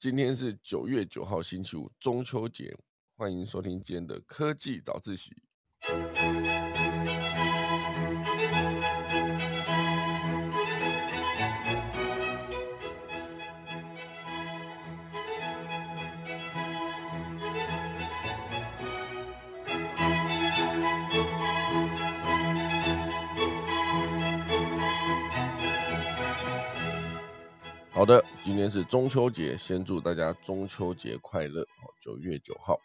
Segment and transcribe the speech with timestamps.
[0.00, 2.74] 今天是九月九号星期五，中秋节，
[3.18, 5.30] 欢迎收听今天的科技早自习。
[28.00, 31.60] 好的，今天是中秋节，先祝大家中秋节快乐。
[31.60, 32.80] 哦，九月九号，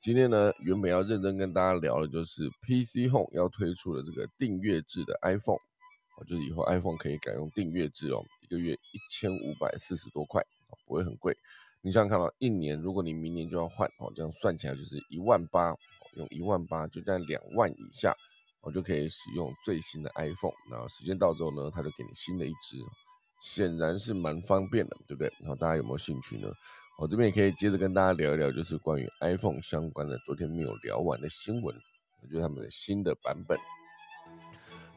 [0.00, 10.40] 今天呢，原本要认真跟大家聊的就是 PC Home 要推出的这个订阅制的 iPhone，哦，就是以后 iPhone 可以改用订阅制哦，一个月一千五百四十多块，
[10.86, 11.36] 不会很贵。
[11.82, 15.74] 你想想看到一年，如果你明年就要换，哦，这样算起来就是一万八，
[16.14, 18.14] 用一万八就在两万以下，
[18.60, 20.54] 我就可以使用最新的 iPhone。
[20.70, 22.78] 然后时间到之后呢，他就给你新的一支。
[23.40, 25.32] 显然是蛮方便的，对不对？
[25.40, 26.48] 然后大家有没有兴趣呢？
[26.98, 31.74] 我这边也可以接着跟大家聊一聊，就是关于 iPhone 相关的昨天没有聊完的新闻，
[32.30, 33.58] 就是他们的新的版本。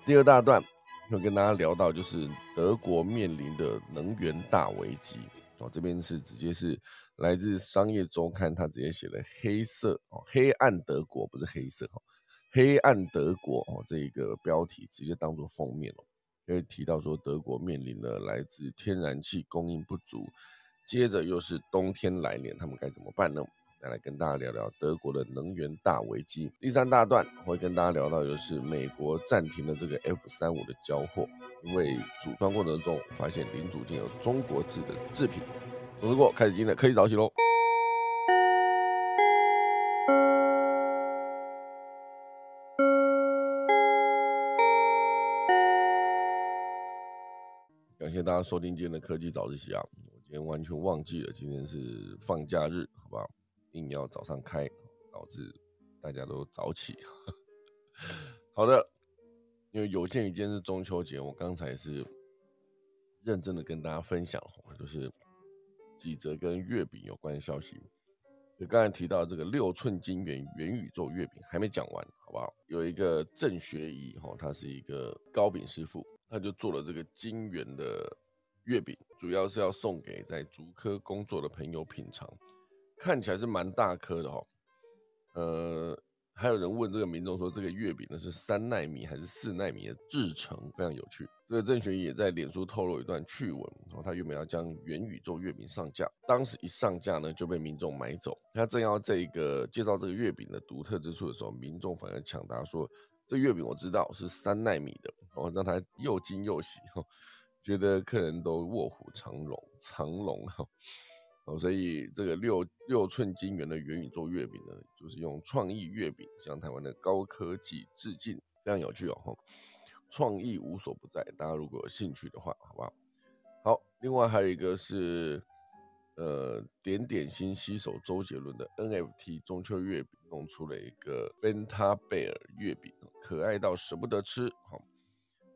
[0.05, 0.61] 第二大段
[1.09, 5.17] 要跟大家聊到，就是德国面临的能源大危机。
[5.59, 6.77] 哦，这边是直接是
[7.15, 12.01] 来自商业周刊，他直接写了“黑色哦，黑暗德国”不是黑色哈
[12.51, 16.03] ，“黑暗德国”哦这一个标题直接当做封面哦。
[16.45, 20.27] 可以提到说，德国面临了来自天然气供应不足，
[20.85, 23.41] 接着又是冬天来临，他们该怎么办呢？
[23.81, 26.49] 再来跟大家聊聊德国的能源大危机。
[26.61, 31.27] 第三大段会跟大家聊到，就是美国暂停了这个 F 三五的交货，
[31.63, 35.43] 因为组装过程中发现零组件有中国制的制品。
[35.99, 37.31] 总之过，开始今天的科技早起喽。
[48.23, 49.81] 大家收听今天的科技早自习啊！
[50.05, 53.29] 我今天完全忘记了今天是放假日，好不好？
[53.73, 54.65] 硬要早上开，
[55.11, 55.53] 导致
[56.01, 56.95] 大家都早起。
[58.55, 58.87] 好的，
[59.71, 62.05] 因为有鉴于今天是中秋节，我刚才是
[63.23, 64.41] 认真的跟大家分享，
[64.79, 65.11] 就是
[65.97, 67.77] 几则跟月饼有关的消息。
[68.57, 72.53] 就刚才提到这个六寸金元元宇宙月饼还没讲完，好不好？
[72.67, 76.05] 有一个郑学仪哈，他是一个糕饼师傅。
[76.33, 78.11] 他就做了这个金元的
[78.63, 82.27] 月饼，主要是要送给在竹科工作的朋友品尝，
[82.97, 84.43] 看起来是蛮大颗的哈。
[85.35, 85.95] 呃，
[86.33, 90.57] 还有人问这个民众说，这个月饼呢是三纳米还是四纳米的制成？
[90.75, 91.23] 非常有趣。
[91.45, 98.35] 这个郑学也在脸书透露一段趣闻，然后他原本要将元宇宙月饼上架，当时一上架呢就被民众买走。
[98.55, 102.89] 他正要这个介绍这个月饼的独特之处的时候，民众反而抢答说。
[103.33, 107.03] 这月饼我知道是三纳米的，我让他又惊又喜，哈，
[107.63, 110.63] 觉得客人都卧虎藏龙，藏龙哈，
[111.45, 119.35] 哦，所以这个六六寸金圆的元宇宙月饼呢，就是用创意月饼向台湾的高科技致敬，非常有趣哦，哈，
[120.11, 122.93] 创意无所不在，大家如果有兴趣的话，好不好？
[123.63, 125.43] 好，另外还有一个是。
[126.15, 134.47] 呃，点点心携手周杰伦的 NFT 中秋月饼，弄出了一个 Benta Bear 月饼，可爱到舍不得吃。
[134.69, 134.79] 好，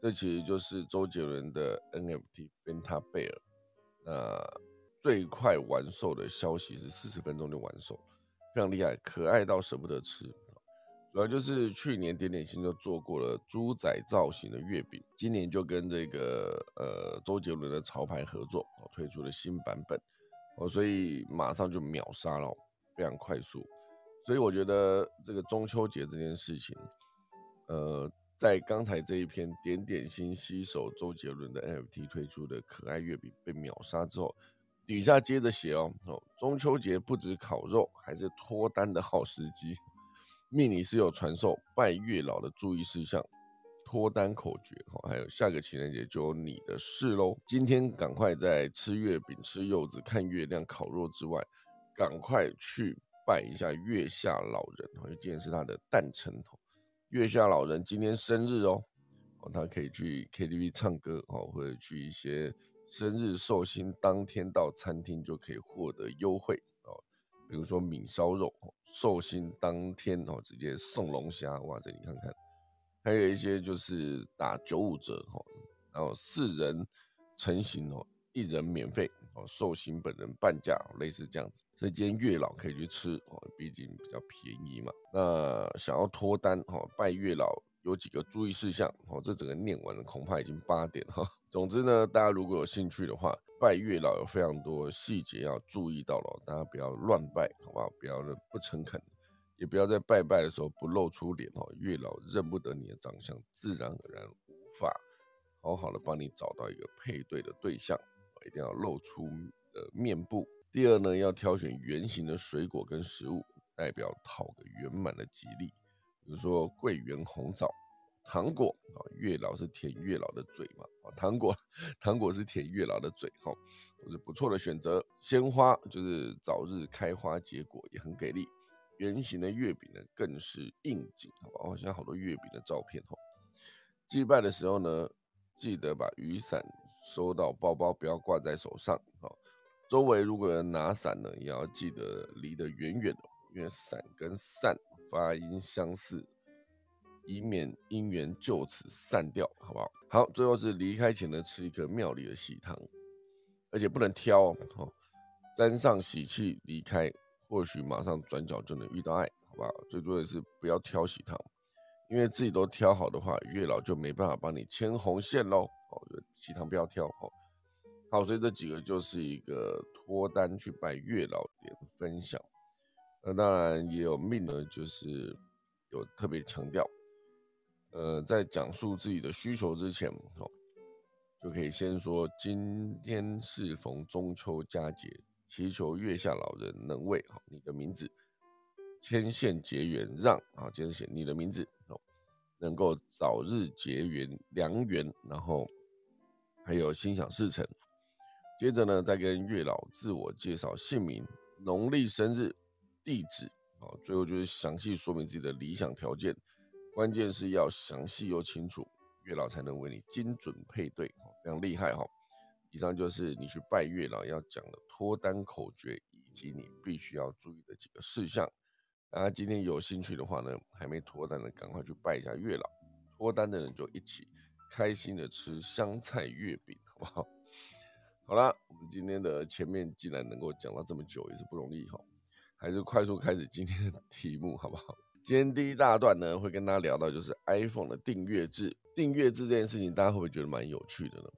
[0.01, 3.37] 这其实就是周杰伦的 NFT Benta Bear。
[4.03, 4.43] 那
[4.99, 7.95] 最快完售的消息是四十分钟就完售，
[8.55, 10.25] 非常厉害，可爱到舍不得吃。
[11.13, 19.99] 主要就是去年点点心就做过了猪仔造型的月饼，今年就跟这个呃周杰伦的潮牌合作，推出了新版本。
[20.57, 22.55] 哦，所以马上就秒杀了，
[22.95, 23.67] 非常快速。
[24.25, 26.75] 所以我觉得这个中秋节这件事情，
[27.67, 34.35] 呃，在刚才这一篇点点心吸手周杰伦的 NFT 推出的可爱月饼被秒杀之后，
[34.85, 39.75] 底下接着写哦，哦，中秋节不止烤肉，还是脱单的好时机。
[40.49, 43.23] 命理师有传授拜月老的注意事项。
[43.87, 47.37] 脱单口诀哈，还有下个情人节就有你的事喽。
[47.47, 51.41] 今天赶快在吃月饼、吃柚子、看月亮、烤肉之外，
[51.95, 56.33] 赶快去拜一下月下老人，因为今天是他的诞辰。
[57.11, 58.83] 月下老人今天生日哦，
[59.39, 62.53] 哦，他可以去 KTV 唱歌哦，或者去一些
[62.89, 66.91] 生日寿星当天到餐厅就可以获得优惠哦，
[67.49, 72.33] 比如说米烧肉，寿星当天哦直接送龙虾，哇塞，你看看。
[73.07, 75.41] 还有一些就是打九五折哈，
[75.93, 76.85] 然后四人
[77.37, 81.63] 成型哦，一人免费哦，寿星本人半价，类似这样子。
[81.77, 84.91] 所以今天月老可以去吃哦，毕竟比较便宜嘛。
[85.13, 87.47] 那想要脱单哈，拜月老
[87.83, 91.25] 有几个注意事项哦，这整个念完了恐怕已经八点哈。
[91.49, 97.89] 总之呢，大家如果有兴趣的话，拜月老有非常多细节要注意到了，大家不要乱拜，好不好？
[98.01, 98.21] 不要
[98.51, 99.01] 不诚恳，
[99.57, 104.95] 也不要在拜拜的时候不露出脸哦，月老认不得你的长相，自然而然无法
[105.61, 107.97] 好好的帮你找到一个配对的对象，
[108.45, 109.23] 一定要露出
[109.73, 110.47] 呃面部。
[110.71, 113.43] 第二呢，要挑选圆形的水果跟食物，
[113.75, 115.67] 代表讨个圆满的吉利，
[116.23, 117.67] 比如说桂圆、红枣。
[118.29, 120.83] 糖果啊，月老是舔月老的嘴嘛？
[121.03, 121.55] 啊，糖果，
[122.01, 123.53] 糖果是舔月老的嘴，哈，
[124.03, 125.01] 都是不错的选择。
[125.17, 128.45] 鲜花就是早日开花结果，也很给力。
[128.97, 131.75] 圆形的月饼呢，更是应景，好吧？
[131.77, 133.15] 现在好多月饼的照片，哈。
[134.07, 135.09] 祭拜的时候呢，
[135.57, 136.63] 记得把雨伞
[137.13, 139.29] 收到包包，不要挂在手上，哈。
[139.89, 143.23] 周围如果有拿伞呢，也要记得离得远远的，
[143.55, 144.75] 因为伞跟散
[145.11, 146.25] 发音相似。
[147.29, 149.91] 以免姻缘就此散掉，好不好？
[150.09, 152.73] 好，最后是离开前呢，吃一颗庙里的喜糖，
[153.69, 154.43] 而且不能挑
[154.77, 154.89] 哦，
[155.57, 157.11] 沾上喜气离开，
[157.47, 159.69] 或许马上转角就能遇到爱，好不好？
[159.89, 161.37] 最重要的是不要挑喜糖，
[162.09, 165.61] 因为自己都挑好的话，月老就没办法帮你牵红线喽。
[165.61, 166.01] 哦，
[166.35, 167.31] 喜糖不要挑哦。
[168.11, 172.41] 好，所以这几个就是一个脱单去拜月老点分享。
[173.23, 175.07] 那当然也有命呢，就是
[175.91, 176.85] 有特别强调。
[177.91, 180.49] 呃，在讲述自己的需求之前，哦，
[181.41, 185.09] 就可以先说：今天适逢中秋佳节，
[185.47, 188.11] 祈求月下老人能为好你的名字
[189.01, 191.99] 牵线结缘，让啊，接着写你的名字哦，
[192.59, 195.65] 能够早日结缘良缘，然后
[196.65, 197.65] 还有心想事成。
[198.59, 201.25] 接着呢，再跟月老自我介绍姓名、
[201.59, 202.53] 农历生日、
[203.03, 203.45] 地址，
[203.79, 206.35] 啊，最后就是详细说明自己的理想条件。
[206.93, 208.85] 关键是要详细又清楚，
[209.23, 211.07] 月老才能为你精准配对，
[211.43, 212.03] 非常厉害哈。
[212.71, 218.47] 以上就是你去拜月老要讲的脱单口诀，以及你必须要注意的几个事项。
[219.09, 222.69] 大家今天有兴趣的话呢，还没脱单的赶快去拜一下月老，
[223.17, 224.27] 脱单的人就一起
[224.71, 227.27] 开心的吃香菜月饼，好不好？
[228.25, 231.97] 好了，我们今天的前面既然能够讲到这么久，也是不容易哈，
[232.57, 234.93] 还是快速开始今天的题目，好不好？
[235.23, 238.75] 今天第一大段呢，会跟大家聊到就是 iPhone 的订阅制。
[238.93, 241.29] 订阅制这件事情，大家会不会觉得蛮有趣的呢？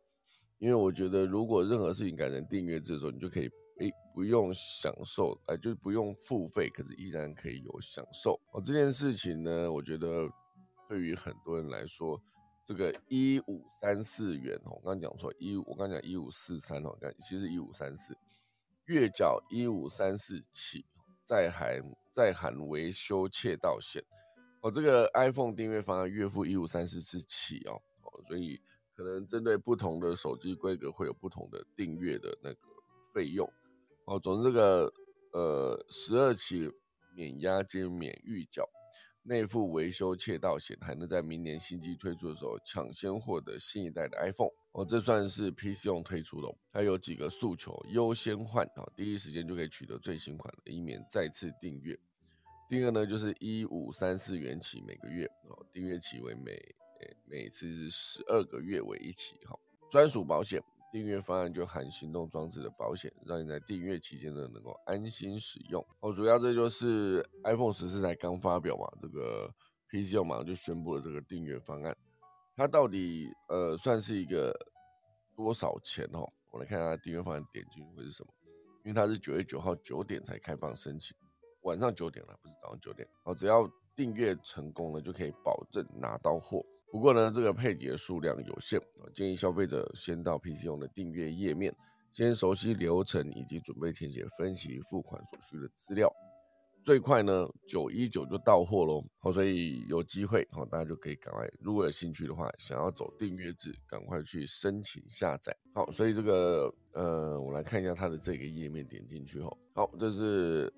[0.59, 8.39] 因为我觉得，如果任何事情改成订阅制的时候，你就可以诶不用享受，哎，就是不用付费，可是依然可以有享受。
[8.51, 10.29] 哦，这件事情呢，我觉得
[10.87, 12.21] 对于很多人来说，
[12.65, 18.15] 这个一五三四元哦，我刚讲错一，我刚讲一五四三哦，其实是一五三四，
[18.85, 20.85] 月缴一五三四起。
[21.23, 21.79] 在含
[22.11, 24.03] 在含维修窃盗险
[24.63, 28.59] 哦，这个 iPhone 订阅方案月付一五三四次起哦哦，所以
[28.99, 32.59] 可能针对不同的手机规格会有不同的订阅的那个
[33.13, 33.49] 费用
[34.03, 34.19] 哦。
[34.19, 34.93] 总之这个
[35.31, 36.69] 呃十二期
[37.15, 38.69] 免押金免预缴。
[39.23, 46.53] 内附维修窃盗险，还能在明年新机推出的时候抢先获得新一代的 iPhone 哦，这算是 PC 用推出的。
[46.73, 51.97] 它有几个诉求：优先换啊，第一时间就可以取得最新款的，以免再次订阅。
[52.67, 56.57] 第二个呢，就是一五三四元起每个月哦，订阅期为每
[57.25, 59.57] 每次是十二个月为一期哈，
[59.89, 60.63] 专属保险。
[60.91, 65.85] 订阅方案就含行动装置的保险，让你在订阅期间呢能够安心使用。
[65.99, 69.47] 哦，主要这就是 iPhone 十四才刚发表嘛，这个
[69.87, 71.95] PC 马上就宣布了这个订阅方案。
[72.55, 74.51] 它到底呃算是一个
[75.35, 76.27] 多少钱哦？
[76.51, 78.33] 我来看下订阅方案点进去会是什么？
[78.83, 81.15] 因为它是九月九号九点才开放申请，
[81.61, 83.07] 晚上九点了，不是早上九点。
[83.25, 86.65] 哦，只要订阅成功了，就可以保证拿到货。
[86.91, 88.81] 不过呢，这个配给的数量有限，
[89.13, 91.75] 建议消费者先到 PC 用的订阅页面，
[92.11, 96.11] 先熟悉流程以及准备填写分期付款所需的资料。
[96.83, 99.05] 最快呢，九一九就到货喽。
[99.19, 105.55] 好，所以有机会，好，大家就可以赶快，如果有兴趣的话，想要走订阅制，赶快去申请下载。
[105.75, 110.73] 好，所以这个呃，我来看一下它的这个页面，点进去后，好，这是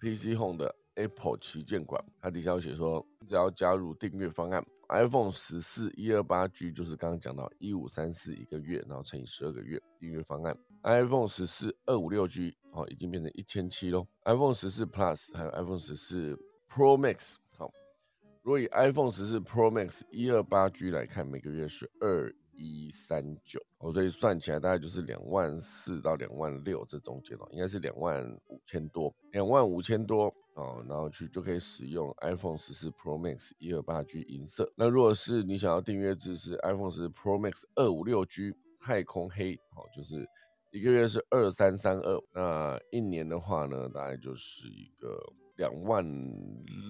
[0.00, 4.64] PC Home 的 Apple 旗舰馆，它底下写说，只要加入订阅方案。
[4.92, 10.56] iPhone 十四一二八 G 就是刚刚讲到一五三四一个月，然后乘以十二个月订阅方案。
[10.82, 14.06] iPhone 十四二五六 G 哦，已经变成一千七喽。
[14.24, 16.36] iPhone 十四 Plus 还有 iPhone 十四
[16.68, 17.70] Pro Max 好，
[18.42, 30.34] 如果以 iPhone 十四 Pro Max 一二八 G 来看，每个月是二一三九哦，所以算起来大概就是两万四到两万六这中间哦，应该是两万五千多，两万五千多。
[30.54, 34.70] 哦，然后去就可以使用 iPhone 十四 Pro Max 一二八 G 银色。
[34.76, 40.28] 那如果是你想要订阅支持 iPhone 十 Pro Max 二五六 G 太空黑，好，就是
[40.70, 45.18] 一个月是二三三二，那一年的话呢，大概就是一个
[45.56, 46.04] 两万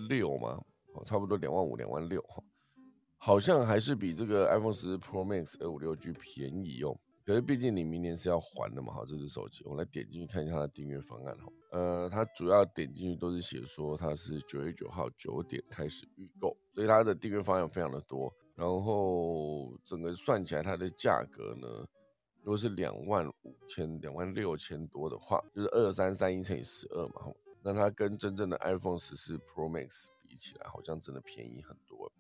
[0.09, 0.61] 六嘛，
[0.95, 2.43] 哦差不多两万五、两万六哈，
[3.19, 6.99] 好像还是比这个 iPhone 十 Pro Max 二五六 G 便宜哦。
[7.25, 11.45] 可是毕竟你明年是要还的嘛，哈，这只手机我来点进去看一下它的订阅方案哈。
[11.73, 18.33] 呃，它主要点进去都是写说它是九月九号九点开始预购，所以它的订阅方案非常的多。
[18.55, 21.67] 然后整个算起来它的价格呢，
[22.43, 32.13] 如果是两万五千、两万六千多的话，就是二三三一乘以十二嘛，那它跟真正的 iPhone 十四 Pro Max 比起来，好像真的便宜很多。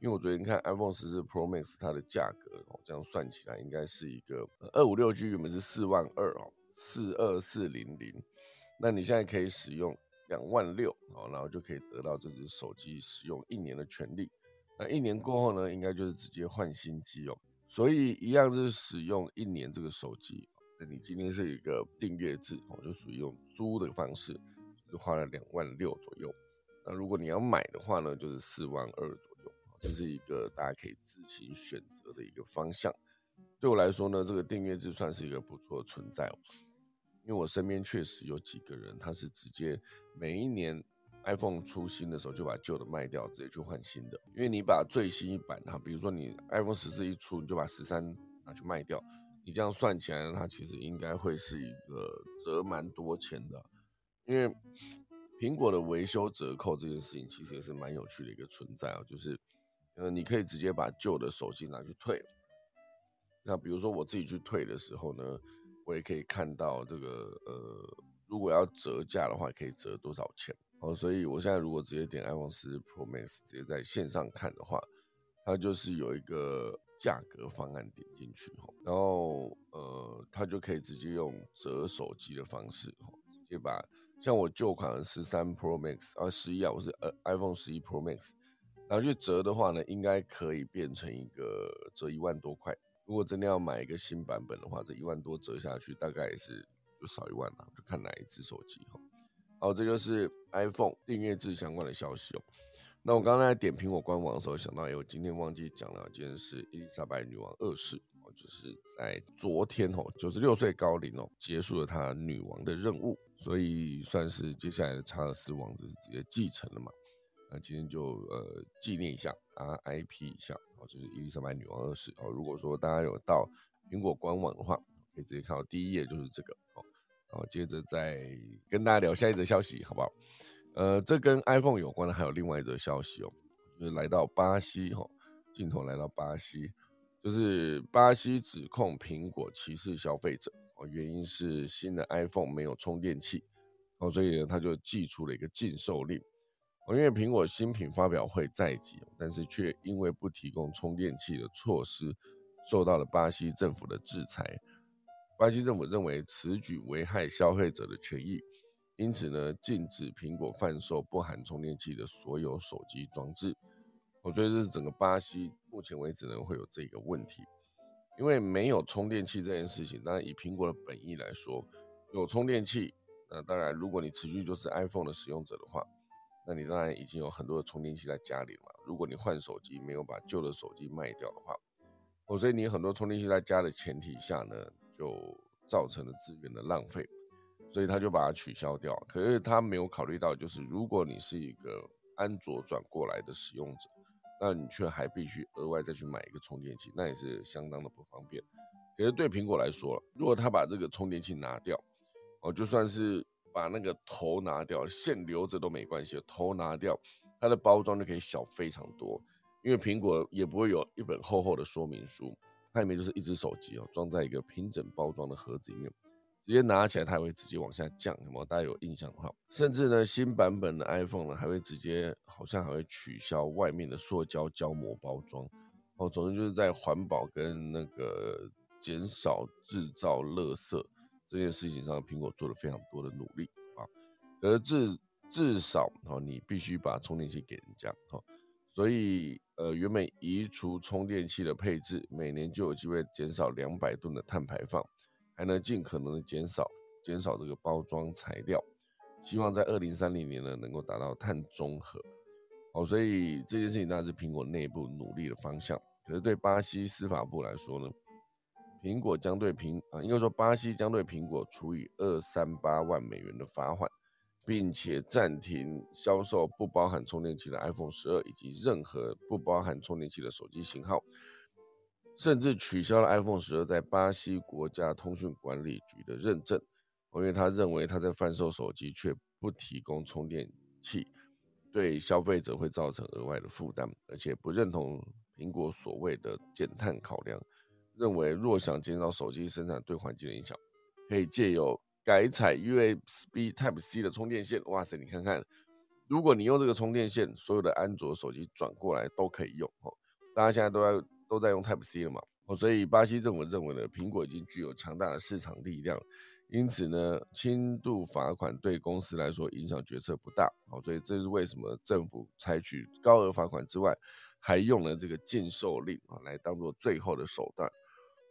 [0.00, 8.22] 因为我昨天看 iPhone 十四 Pro Max 它的价格哦，这样算起来应该是一个二五六 G 原本是四万二哦，四二四零零，
[8.78, 9.96] 那你现在可以使用
[10.28, 14.30] 两万六哦，然后就可以得到这只手机使用一年的权利。
[14.78, 17.38] 那一年过后呢，应该就是直接换新机哦。
[17.66, 24.38] 所以一样是使用一年这个手机，那你今天是一个订阅制哦，就属于用租的方式，
[24.90, 26.34] 就花了两万六左右。
[26.86, 29.52] 那如果你要买的话呢，就是四万二左右。
[29.80, 32.94] 这是一个大家可以自行选择的一个方向。
[33.60, 36.38] 对我来说呢，这个订阅制算是一个不错的存在哦。
[37.24, 39.80] 因为我身边确实有几个人，他是直接
[40.14, 40.82] 每一年
[41.24, 44.20] iPhone 出新的时候就把旧的卖掉，直接去换新的。
[44.34, 48.04] 因为你把最新一版哈，比如说你 iPhone 十四一出，你就把十三
[48.44, 49.02] 拿去卖掉，
[49.44, 53.64] 你这样算起来，它其实应该会是一个折蛮多钱的。
[54.26, 54.48] 因为
[55.38, 59.38] 苹果的维修折扣这件事情，其实也是蛮有趣的一个存在啊，就是。
[59.96, 62.20] 呃，你可以直接把旧的手机拿去退。
[63.44, 65.38] 那比如说我自己去退的时候呢，
[65.84, 70.94] 我也可以看到这个呃，如果要折价的话，可以折多少钱哦。
[70.94, 74.82] 所以我现在如果直接点 iPhone 十 Pro Max，直接在线上看的话，
[75.44, 78.52] 它就是有一个价格方案点进去
[78.84, 82.88] 然后呃，它就可以直接用折手机的方式
[83.28, 83.84] 直接把
[84.22, 88.30] 像我旧款的十三 Pro Max 啊，十一啊，我是呃 iPhone 十一 Pro Max。
[88.86, 92.74] 然后去折的话呢，应该可以变成一个折一万多块。
[93.06, 96.66] 如果真的要买一个新版本的话，这一万多折下去，大概也是
[97.00, 98.98] 就少一万了，就看哪一只手机哈。
[99.60, 102.42] 好，这就是 iPhone 订阅制相关的消息哦。
[103.02, 116.90] 那我刚才点苹果官网的时候，想到哎，我今天忘记讲了，今天是伊丽莎白女王二世哦，就是在昨天哦，九十六岁高龄哦，结束了她女王的任务，所以算是接下来的查尔斯王子是直接继承了嘛。
[117.50, 122.28] 那今天就呃纪念一下，RIP 一下，就是伊丽莎白女王二世哦。
[122.28, 123.48] 如果说大家有到
[123.90, 124.76] 苹果官网的话，
[125.14, 126.84] 可以直接看到第一页就是这个哦。
[127.30, 128.18] 然后接着再
[128.68, 130.12] 跟大家聊下一则消息，好不好？
[130.74, 133.32] 呃，这跟 iPhone 有关的还有另外一则消息哦，
[133.78, 135.08] 就是来到巴西哈，
[135.52, 136.72] 镜头来到巴西，
[137.22, 143.44] 就是巴西指控苹果歧视消费者哦，原因是新的 iPhone 没有充电器
[143.98, 146.20] 哦，所以呢他就寄出了一个禁售令。
[146.86, 152.14] 因为苹果新品发表会在即，但是却因为不提供充电器的措施，
[152.70, 154.60] 受到了巴西政府的制裁。
[155.38, 158.38] 巴西政府认为此举危害消费者的权益，
[158.96, 163.56] 因此呢，禁止苹果贩售不含充电器的所有手机装置。
[164.22, 167.42] 我觉得这是整个巴西目前为止呢会有这个问题，
[168.18, 171.66] 因为没有充电器这件事情，当然以苹果的本意来说，
[172.12, 172.94] 有充电器，
[173.30, 175.82] 那当然如果你持续就是 iPhone 的使用者的话。
[176.46, 178.80] 那你当然已经有很多的充电器在家里了。
[178.84, 181.56] 如果你换手机没有把旧的手机卖掉的话，
[182.26, 184.54] 哦，所以你很多充电器在家的前提下呢，
[184.92, 185.34] 就
[185.66, 187.08] 造成了资源的浪费，
[187.72, 188.94] 所以他就把它取消掉。
[189.08, 193.88] 可是他没有考虑到，就是如果你是一个安卓转过来的使用者，
[194.38, 198.44] 那你却还必须额外再去买一个充电器，那也是相当的不方便。
[198.98, 201.82] 可是对苹果来说，如果他把这个充电器拿掉，
[202.42, 203.26] 哦，就算是。
[203.54, 206.20] 把那个头拿掉，线留着都没关系。
[206.26, 206.98] 头拿掉，
[207.40, 209.20] 它的包装就可以小非常多。
[209.62, 212.36] 因为苹果也不会有一本厚厚的说明书，
[212.72, 215.90] 它里面就是一只手机哦，装在一个平整包装的盒子里面，
[216.42, 218.14] 直接拿起来它会直接往下降。
[218.24, 219.32] 有没有大家有印象的话？
[219.50, 225.48] 甚至呢，新版本的 iPhone 呢，还会直接好像还会取消外面的塑胶胶膜包装。
[225.96, 230.84] 哦，总之就是在环保跟那个减少制造垃圾。
[231.34, 233.82] 这件事情上，苹果做了非常多的努力啊，
[234.40, 234.98] 可是至
[235.28, 238.22] 至少哈，你必须把充电器给人家哈，
[238.70, 244.80] 所以呃，原本移除充电器的配置，每年就有机会减少两百吨的碳排放，
[245.34, 246.70] 还能尽可能的减少
[247.02, 248.62] 减少这个包装材料，
[249.20, 252.00] 希望在二零三零年呢能够达到碳中和，
[252.72, 255.76] 好，所以这件事情当然是苹果内部努力的方向，
[256.06, 257.90] 可是对巴西司法部来说呢？
[258.84, 263.90] 苹果将对苹啊，应该说巴西将对苹果处以二三八万美元的罚款，
[264.44, 271.02] 并且暂停销售不包含充电器的 iPhone 十二以及任何不包含充电器的手机型号，
[272.18, 276.60] 甚至取消了 iPhone 十二在巴西国家通讯管理局的认证，
[277.14, 280.46] 因为他认为他在贩售手机却不提供充电
[280.82, 281.08] 器，
[281.72, 285.02] 对消费者会造成额外的负担，而且不认同
[285.34, 287.40] 苹果所谓的减碳考量。
[287.96, 290.58] 认为，若想减少手机生产对环境的影响，
[291.08, 294.62] 可以借由改采 USB Type C 的充电线。
[294.64, 295.44] 哇塞，你看看，
[296.08, 299.68] 如果你用这个充电线，所有的安卓手机转过来都可以用。
[299.82, 299.92] 哦，
[300.34, 302.20] 大家现在都在都在用 Type C 了嘛？
[302.46, 305.98] 哦，所以巴西政府认为呢，苹果已经具有强大的市场力量，
[306.48, 310.52] 因此呢，轻度罚款对公司来说影响决策不大。
[310.68, 313.96] 好，所以这是为什么政府采取高额罚款之外，
[314.40, 317.70] 还用了这个禁售令啊，来当做最后的手段。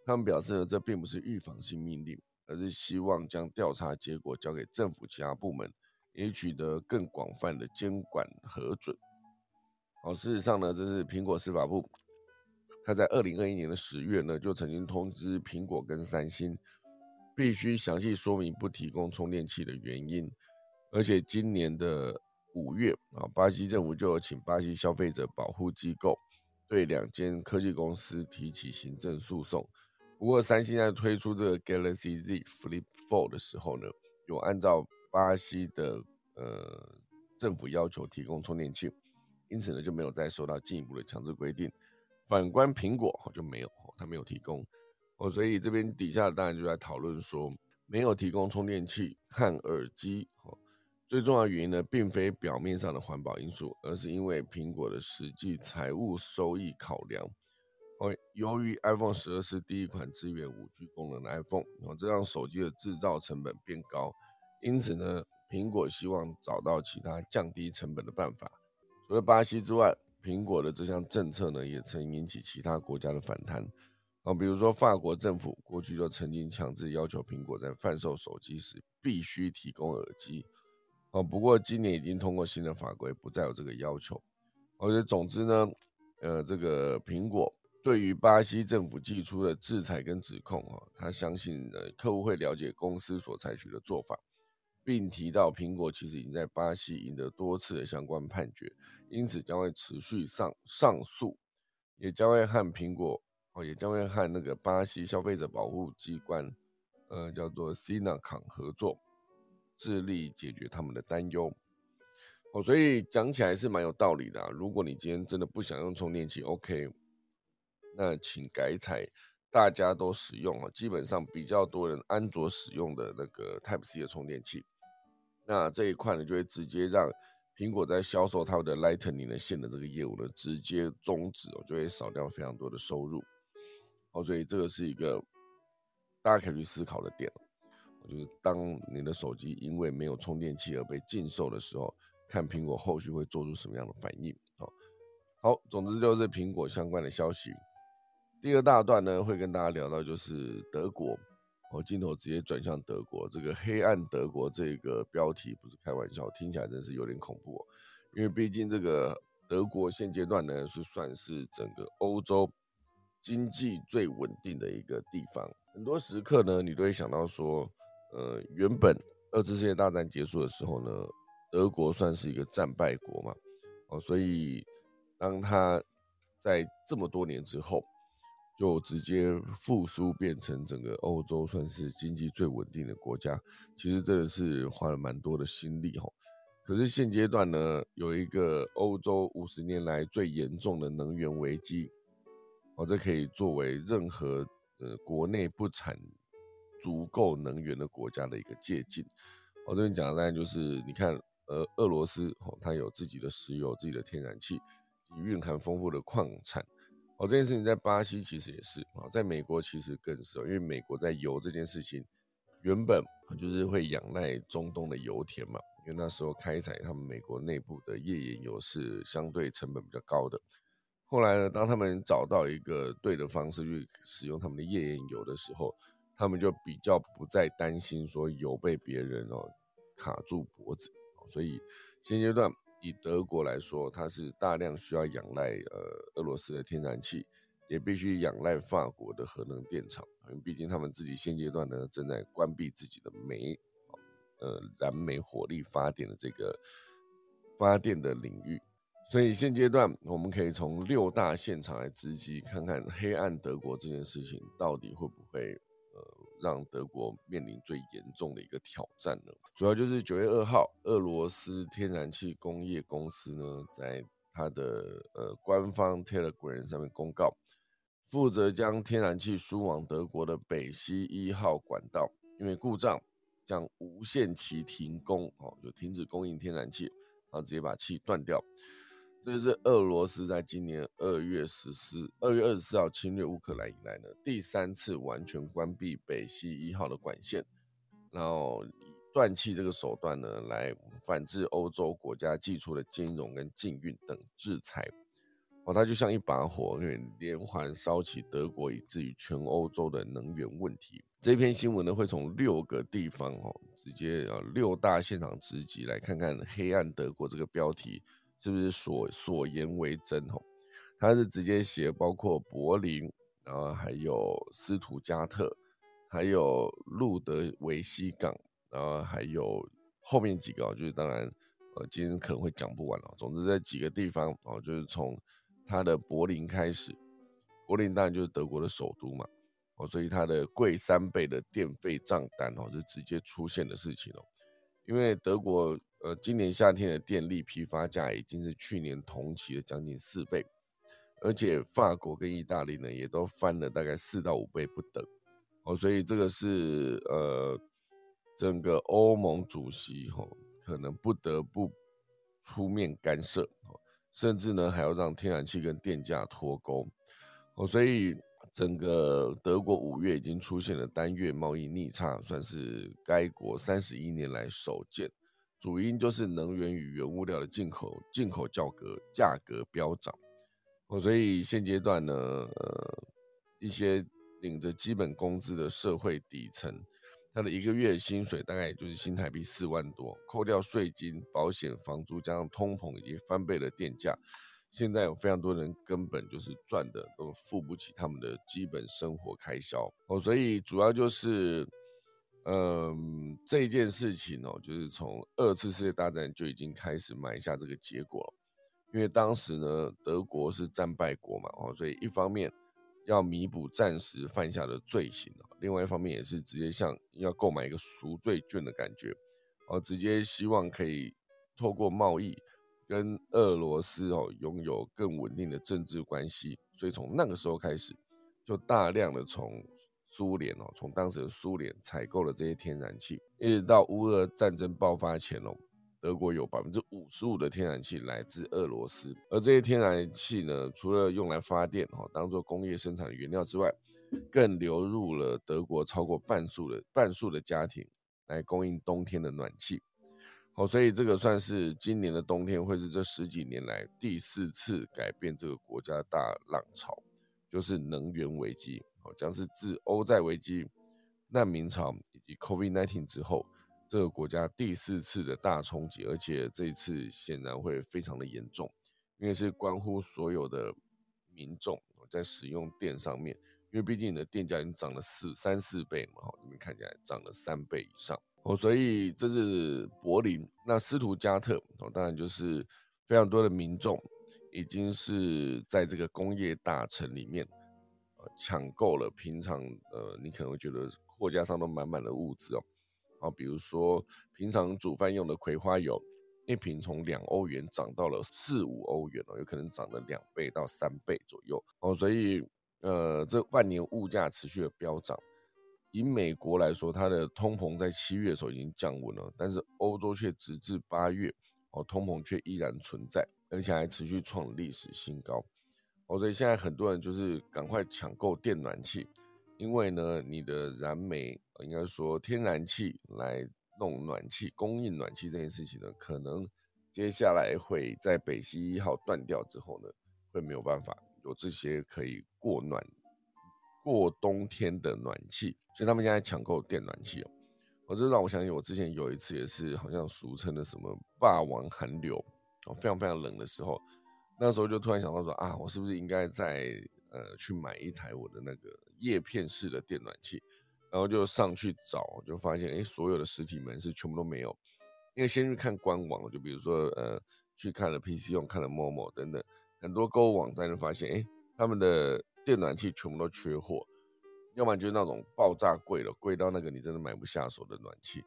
[0.05, 5.71] 他们表示呢，这并不是预防性命令，而是希望将调查结果交给政府其他部门，
[6.13, 8.95] 以取得更广泛的监管核准。
[10.03, 11.89] 好，事实上呢，这是苹果司法部，
[12.85, 16.57] 他在二零二一年的十月呢，就曾经通知苹果跟三星，
[17.33, 20.29] 必须详细说明不提供充电器的原因。
[20.91, 22.13] 而且今年的
[22.53, 26.19] 五月啊，巴西政府就有请巴西消费者保护机构
[26.67, 29.67] 对两间科技公司提起行政诉讼。
[30.23, 33.85] 不过，三星在推出这个 Galaxy Z Flip 4的时候呢，
[34.25, 36.01] 有按照巴西的
[36.35, 36.95] 呃
[37.37, 38.89] 政府要求提供充电器，
[39.49, 41.69] 因此呢就没有再受到进一步的强制规定。
[42.25, 44.65] 反观苹果就没有，它没有提供
[45.17, 47.53] 哦，所以这边底下当然就在讨论说，
[47.85, 50.57] 没有提供充电器和耳机哦，
[51.05, 57.29] 最重要的原因呢，并非表面上的环保因素，而是因为苹果的实际财务收益考量。
[58.33, 64.11] 由于 iPhone 十二是第一款支援五 G 功能的 iPhone，哦，这让手机的制造成本变高，
[64.61, 68.51] 因此呢，苹果希望找到其他降低成本的办法。
[69.07, 73.63] 除了巴西之外，苹果的这项政策呢，也曾引起其他国家的反弹。
[74.23, 80.45] 啊，比如说法国政府过去就曾经强制要求苹果在贩售手机时必须提供耳机。
[81.11, 84.21] 哦，不过今年已经通过新的法规，不再有这个要求。
[84.77, 85.67] 而且总之呢，
[86.21, 87.53] 呃，这个苹果。
[87.83, 94.17] 对于巴西政府寄出的制裁跟指控，哈，他相信呃客户会了解公司所采取的做法，
[94.85, 98.71] 并提到苹果其实已经在巴西赢得多次的相关判决，
[99.09, 101.37] 因此将会持续上上诉，
[101.97, 106.55] 也将会和苹果哦，也将会和那个巴西消费者保护机关，
[107.09, 108.97] 呃，叫做 s i n a c o n 合作，
[109.75, 111.53] 致力解决他们的担忧。
[112.53, 114.47] 哦，所以讲起来是蛮有道理的啊。
[114.51, 116.89] 如果你今天真的不想用充电器，OK。
[117.95, 119.05] 那请改采
[119.51, 124.65] 大家都使用啊，基本上比较多人安卓使用的那个 Type C 的充电器。
[125.45, 127.07] 那这一块呢，就会直接让
[127.55, 133.23] 苹果在销售他们的 Lightning 的线的这个业务呢，直接终止哦，就会少掉非常多的收入。
[134.13, 135.23] 哦，所以这个是一个
[136.21, 137.31] 大家可以去思考的点。
[138.09, 138.57] 就是当
[138.91, 141.93] 你的手机因为没有充电器而被禁售的时候，
[142.27, 144.35] 看苹果后续会做出什么样的反应。
[144.57, 144.73] 好，
[145.41, 147.51] 好，总之就是苹果相关的消息。
[148.43, 151.17] 第二大段呢，会跟大家聊到就是德国，
[151.71, 157.65] 我镜头直接转向德国，这个黑暗德国这个标题不是开玩笑，听起来真是有点恐怖哦，
[158.11, 162.51] 因为毕竟这个德国现阶段呢是算是整个欧洲
[163.21, 167.61] 经济最稳定的一个地方，很多时刻呢你都会想到说，
[168.11, 168.93] 呃，原本
[169.31, 170.91] 二次世界大战结束的时候呢，
[171.49, 173.33] 德国算是一个战败国嘛，
[173.87, 174.61] 哦，所以
[175.17, 175.81] 当他
[176.41, 177.81] 在这么多年之后。
[178.57, 183.41] 就直接复苏，变成整个欧洲算是经济最稳定的国家。
[183.75, 186.07] 其实真的是花了蛮多的心力哈。
[186.63, 191.89] 可是现阶段呢，有一个欧洲五十年来最严重的能源危机，
[192.75, 194.47] 哦，这可以作为任何
[194.79, 195.99] 呃国内不产
[196.81, 199.03] 足够能源的国家的一个借鉴。
[199.67, 201.13] 我这边讲的当然就是，你看，
[201.47, 204.59] 呃，俄罗斯哦，它有自己的石油、自己的天然气，
[205.17, 206.65] 蕴含丰富的矿产。
[207.23, 212.03] 哦，这件事情在巴西其实也是啊，在美国其实更是，因为美国在油这件事情
[212.63, 213.01] 原本
[213.39, 215.57] 就是会仰赖中东的油田嘛，
[215.87, 220.37] 因为那时候开采他们美国内部的页岩油是相对成本比较高的。
[221.05, 225.73] 后来呢，当他们找到一个对的方式去使用他们的页岩油的时候，
[226.17, 229.49] 他们就比较不再担心说油被别人哦
[229.95, 230.91] 卡住脖子，
[231.29, 231.57] 所以
[232.01, 232.51] 现阶段。
[232.83, 237.25] 以德国来说，它是大量需要仰赖呃俄罗斯的天然气，
[237.69, 243.57] 也必须仰赖法国的核能电厂，因为毕竟他们自己现阶段呢正在关闭自己的煤，
[244.41, 246.53] 呃，燃煤火力发电的这个
[247.57, 248.59] 发电的领域。
[249.09, 255.57] 所以现阶段，我们可以从六大现场来直击，看看黑暗德国这件事情到底会不会
[256.41, 259.31] 让德国面临最严重的一个挑战呢？
[259.55, 267.35] 主要就是九月二号，俄罗斯天然气工业公司呢，在它的呃官方 Telegram 上面公告，
[268.09, 273.01] 负责将天然气输往德国的北溪一号管道因为故障，
[273.45, 278.43] 将无限期停工哦，就停止供应天然气，然后直接把气断掉。
[279.25, 287.43] 这是俄罗斯在今年二月十四、二月二十四号侵略乌克兰以来呢，第三次完全关闭北溪一号的管线，
[288.11, 294.85] 然后以断气这个手段呢，来反制欧洲国家寄出的金融跟禁运等制裁。
[295.63, 296.77] 哦，它就像一把火，
[297.17, 301.01] 连环烧起德国，以至于全欧洲的能源问题。
[301.21, 308.03] 这篇新闻呢，会从六个地方哦，直接啊六大现场直击来看看“黑暗德国”这个标题。
[308.43, 310.27] 是不是所所言为真？
[310.27, 310.43] 吼，
[310.99, 313.09] 他是直接写包括柏林，
[313.45, 315.55] 然后还有斯图加特，
[316.09, 318.35] 还有路德维希港，
[318.69, 319.65] 然后还有
[320.01, 321.23] 后面几个，就是当然，
[321.77, 323.13] 呃，今天可能会讲不完了。
[323.17, 325.17] 总之，在几个地方哦，就是从
[325.65, 326.93] 他的柏林开始，
[327.65, 329.25] 柏林当然就是德国的首都嘛，
[329.77, 334.25] 哦，所以它的贵三倍的电费账单哦，是直接出现的事情哦，
[334.85, 335.79] 因为德国。
[336.05, 340.45] 呃，今年夏天的电力批发价已经是去年同期的将近四倍，
[341.21, 345.01] 而且法国跟意大利呢也都翻了大概四到五倍不等
[345.63, 347.57] 哦，所以这个是呃
[348.37, 351.71] 整个欧盟主席吼可能不得不
[352.43, 353.49] 出面干涉，
[354.11, 356.85] 甚至呢还要让天然气跟电价脱钩
[357.55, 358.13] 哦，所以
[358.53, 365.09] 整个德国五月已经出现了单月贸易逆差，算是该国三十一年来首见。
[365.59, 370.13] 主因就是能源与原物料的进口进口价格价格飙涨，
[370.87, 372.13] 哦，所以现阶段呢，
[373.59, 374.05] 一些
[374.41, 376.77] 领着基本工资的社会底层，
[377.33, 384.13] 他的一个月薪水大概也就是新台币四万多，扣掉税金、保险、房租，加上通膨以及翻倍的电价，
[384.73, 391.65] 现在有非常多人根本就是赚的都付不起他们的基本生活开销，哦，所以主要就是。
[392.45, 398.33] 嗯，这件事情哦，就是从二次世界大战就已经开始埋下这个结果了。
[398.93, 402.51] 因为当时呢，德国是战败国嘛，哦，所以一方面
[403.07, 409.15] 要弥补战时犯下的罪行另外一方面也是直接像要购买一个赎罪券的感觉，
[409.69, 411.15] 哦，直接希望可以
[411.55, 412.37] 透过贸易
[412.93, 417.97] 跟俄罗斯哦拥有更稳定的政治关系，所以从那个时候开始，
[418.45, 419.63] 就大量的从。
[420.15, 425.57] 苏联哦，从当时的苏联采购了这些天然气，一直到乌俄战争爆发前哦，
[425.99, 429.11] 德国有百分之五十五的天然气来自俄罗斯。
[429.31, 433.73] 而这些天然气呢，除了用来发电哦，当做工业生产的原料之外，
[434.29, 437.83] 更流入了德国超过半数的半数的家庭，
[438.27, 439.81] 来供应冬天的暖气。
[440.55, 447.01] 好，所以这个算是今年的冬天会是这十几年来第四次改变这个国家大浪潮，
[447.51, 448.83] 就是能源危机。
[449.17, 450.65] 将是自欧债危机、
[451.27, 453.45] 难民潮以及 COVID-19 之后，
[453.85, 458.71] 这个国家第四次的大冲击，而且这一次显然会非常的严重，
[459.17, 460.73] 因为是关乎所有的
[461.33, 463.35] 民众在使用电上面，
[463.71, 472.65] 因为毕竟你的电价已经涨了四三四倍嘛，你们看起来涨了三倍以上哦，所以这是柏林，那斯图加特哦，当然就是
[473.07, 474.01] 非常多的民众
[474.51, 477.47] 已经是在这个工业大城里面。
[478.39, 482.63] 抢购了平常呃，你可能会觉得货架上都满满的物资哦，
[483.19, 484.01] 啊，比如说
[484.37, 486.01] 平常煮饭用的葵花油，
[486.45, 492.41] 一瓶从两欧元涨到了四五欧元哦，有可能涨了两倍到三倍左右哦，所以
[492.79, 495.19] 呃，这半年物价持续的飙涨。
[495.93, 501.31] 以美国来说，它的通膨在七月的时候已经降温了，但是欧洲却直至八月
[501.69, 505.45] 哦，通膨却依然存在，而且还持续创历史新高。
[506.07, 509.07] 哦所以现在很多人就是赶快抢购电暖气，
[509.57, 513.47] 因为呢，你的燃煤应该说天然气来
[513.79, 516.49] 弄暖气、供应暖气这件事情呢，可能
[516.91, 519.87] 接下来会在北溪一号断掉之后呢，
[520.31, 522.83] 会没有办法有这些可以过暖、
[523.83, 527.31] 过冬天的暖气，所以他们现在抢购电暖气哦。
[527.85, 532.15] 我这让我想起我之前有一次也是好像俗称的什么“霸王寒流”
[532.65, 533.79] 哦，非常非常冷的时候。
[534.39, 536.81] 那时候就突然想到说啊，我是不是应该在
[537.11, 540.41] 呃去买一台我的那个叶片式的电暖器，
[540.89, 544.57] 然后就上去找，就发现哎，所有的实体门市全部都没有，
[545.15, 547.21] 因为先去看官网，就比如说呃
[547.57, 549.43] 去看了 PC 用，看了 Momo 等等
[549.79, 551.23] 很多购物网站，就发现哎，
[551.55, 553.85] 他们的电暖器全部都缺货，
[554.55, 558.23] 要不然就是那种爆炸贵了，贵到那个你真的买不下手的暖气。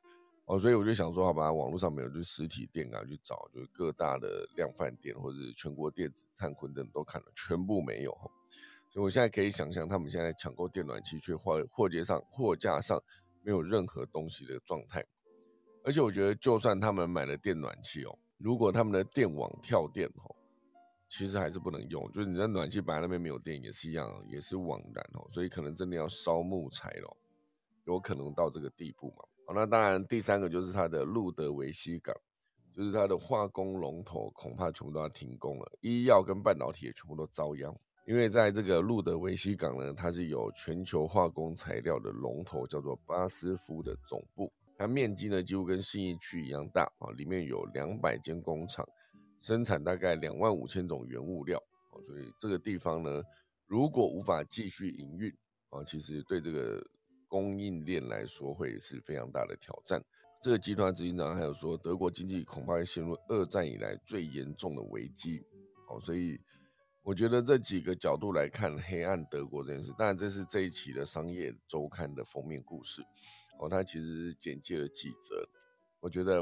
[0.47, 8.13] 哦，所以我就想说，好吧，网络上没有，就实体店啊去找，就是各大的量贩店或者全国电子、灿坤等都看了，全部没有。
[8.89, 13.03] 所以我现在可以想象，他们现在抢购电暖气，却货货架上货架上
[13.43, 15.05] 没有任何东西的状态。
[15.85, 20.35] 而且我觉得，就算他们买了电暖气哦，如果他们的电网跳电哦，
[21.09, 22.11] 其实还是不能用。
[22.13, 25.27] 就是你在暖气摆那边没有电，也是一样，也是枉然哦。
[25.29, 27.17] 所以可能真的要烧木材咯，
[27.85, 29.25] 有可能到这个地步嘛。
[29.47, 32.15] 好，那当然，第三个就是它的路德维希港，
[32.75, 35.79] 就是它的化工龙头，恐怕全部都要停工了。
[35.81, 37.73] 医药跟半导体也全部都遭殃，
[38.07, 48.85] 因为在这个路德维希港呢，它是有全球化工材料的龙头，叫做巴斯夫的总部，它面积呢几乎跟信义区一样大啊，里面有两百间工厂，
[49.41, 51.59] 生产大概两万五千种原物料
[51.93, 53.23] 啊，所以这个地方呢，
[53.67, 55.33] 如果无法继续营运
[55.71, 56.85] 啊，其实对这个。
[57.29, 60.01] 供应链来说会是非常大的挑战。
[60.41, 65.43] 这个集团执行长还有说，德国经济恐怕会陷入二战以来最严重的危机。
[65.89, 66.41] 哦，所以
[67.03, 73.03] 我觉得这几个角度来看黑暗德国这件事，当然这是这一期的商业周刊的封面故事。
[73.59, 75.45] 哦，它其实简介了几则，
[75.99, 76.41] 我觉得